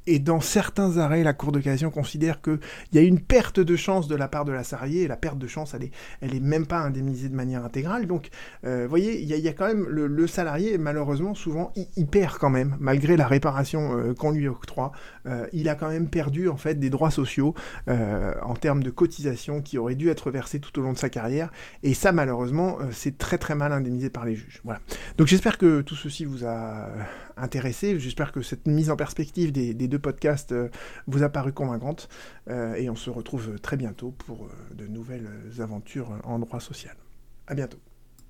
et 0.07 0.19
dans 0.19 0.39
certains 0.39 0.97
arrêts, 0.97 1.23
la 1.23 1.33
Cour 1.33 1.51
de 1.51 1.59
cassation 1.59 1.91
considère 1.91 2.41
qu'il 2.41 2.59
y 2.93 2.97
a 2.97 3.01
une 3.01 3.19
perte 3.19 3.59
de 3.59 3.75
chance 3.75 4.07
de 4.07 4.15
la 4.15 4.27
part 4.27 4.45
de 4.45 4.53
la 4.53 4.63
salariée, 4.63 5.03
et 5.03 5.07
la 5.07 5.17
perte 5.17 5.37
de 5.37 5.47
chance, 5.47 5.73
elle 5.73 5.83
est, 5.83 5.91
elle 6.21 6.33
est 6.33 6.39
même 6.39 6.65
pas 6.65 6.79
indemnisée 6.79 7.29
de 7.29 7.35
manière 7.35 7.63
intégrale. 7.63 8.07
Donc, 8.07 8.29
euh, 8.65 8.83
vous 8.83 8.89
voyez, 8.89 9.21
il 9.21 9.27
y, 9.27 9.47
a 9.47 9.53
quand 9.53 9.67
même 9.67 9.85
le, 9.87 10.27
salarié, 10.27 10.77
malheureusement, 10.77 11.35
souvent, 11.35 11.73
il, 11.95 12.07
perd 12.07 12.37
quand 12.37 12.49
même, 12.49 12.77
malgré 12.79 13.17
la 13.17 13.27
réparation 13.27 13.97
euh, 13.97 14.13
qu'on 14.13 14.31
lui 14.31 14.47
octroie, 14.47 14.93
euh, 15.27 15.45
il 15.51 15.67
a 15.67 15.75
quand 15.75 15.89
même 15.89 16.09
perdu, 16.09 16.47
en 16.47 16.57
fait, 16.57 16.75
des 16.75 16.89
droits 16.89 17.11
sociaux 17.11 17.53
en 17.87 18.53
termes 18.55 18.83
de 18.83 18.89
cotisation 18.89 19.61
qui 19.61 19.77
auraient 19.77 19.95
dû 19.95 20.09
être 20.09 20.31
versés 20.31 20.59
tout 20.59 20.77
au 20.79 20.81
long 20.81 20.93
de 20.93 20.97
sa 20.97 21.09
carrière. 21.09 21.51
Et 21.83 21.93
ça, 21.93 22.11
malheureusement, 22.11 22.77
c'est 22.91 23.17
très 23.17 23.37
très 23.37 23.55
mal 23.55 23.71
indemnisé 23.71 24.09
par 24.09 24.25
les 24.25 24.35
juges. 24.35 24.61
Voilà. 24.63 24.79
Donc, 25.17 25.27
j'espère 25.27 25.57
que 25.57 25.81
tout 25.81 25.95
ceci 25.95 26.25
vous 26.25 26.45
a 26.45 26.87
J'espère 27.97 28.32
que 28.32 28.41
cette 28.41 28.67
mise 28.67 28.89
en 28.89 28.95
perspective 28.95 29.52
des, 29.52 29.73
deux 29.73 30.00
podcasts 30.00 30.52
euh, 30.52 30.69
vous 31.08 31.23
a 31.23 31.30
paru 31.30 31.54
convaincante. 31.54 32.10
Euh, 32.50 32.76
et 32.76 32.89
on 32.89 32.95
se 32.95 33.10
retrouve 33.10 33.60
très 33.60 33.78
bientôt 33.78 34.12
pour 34.12 34.45
euh, 34.45 34.73
de 34.73 34.88
nouvelles 34.88 35.30
aventures 35.60 36.19
en 36.23 36.39
droit 36.39 36.60
social. 36.60 36.95
À 37.47 37.56
bientôt. 37.56 37.80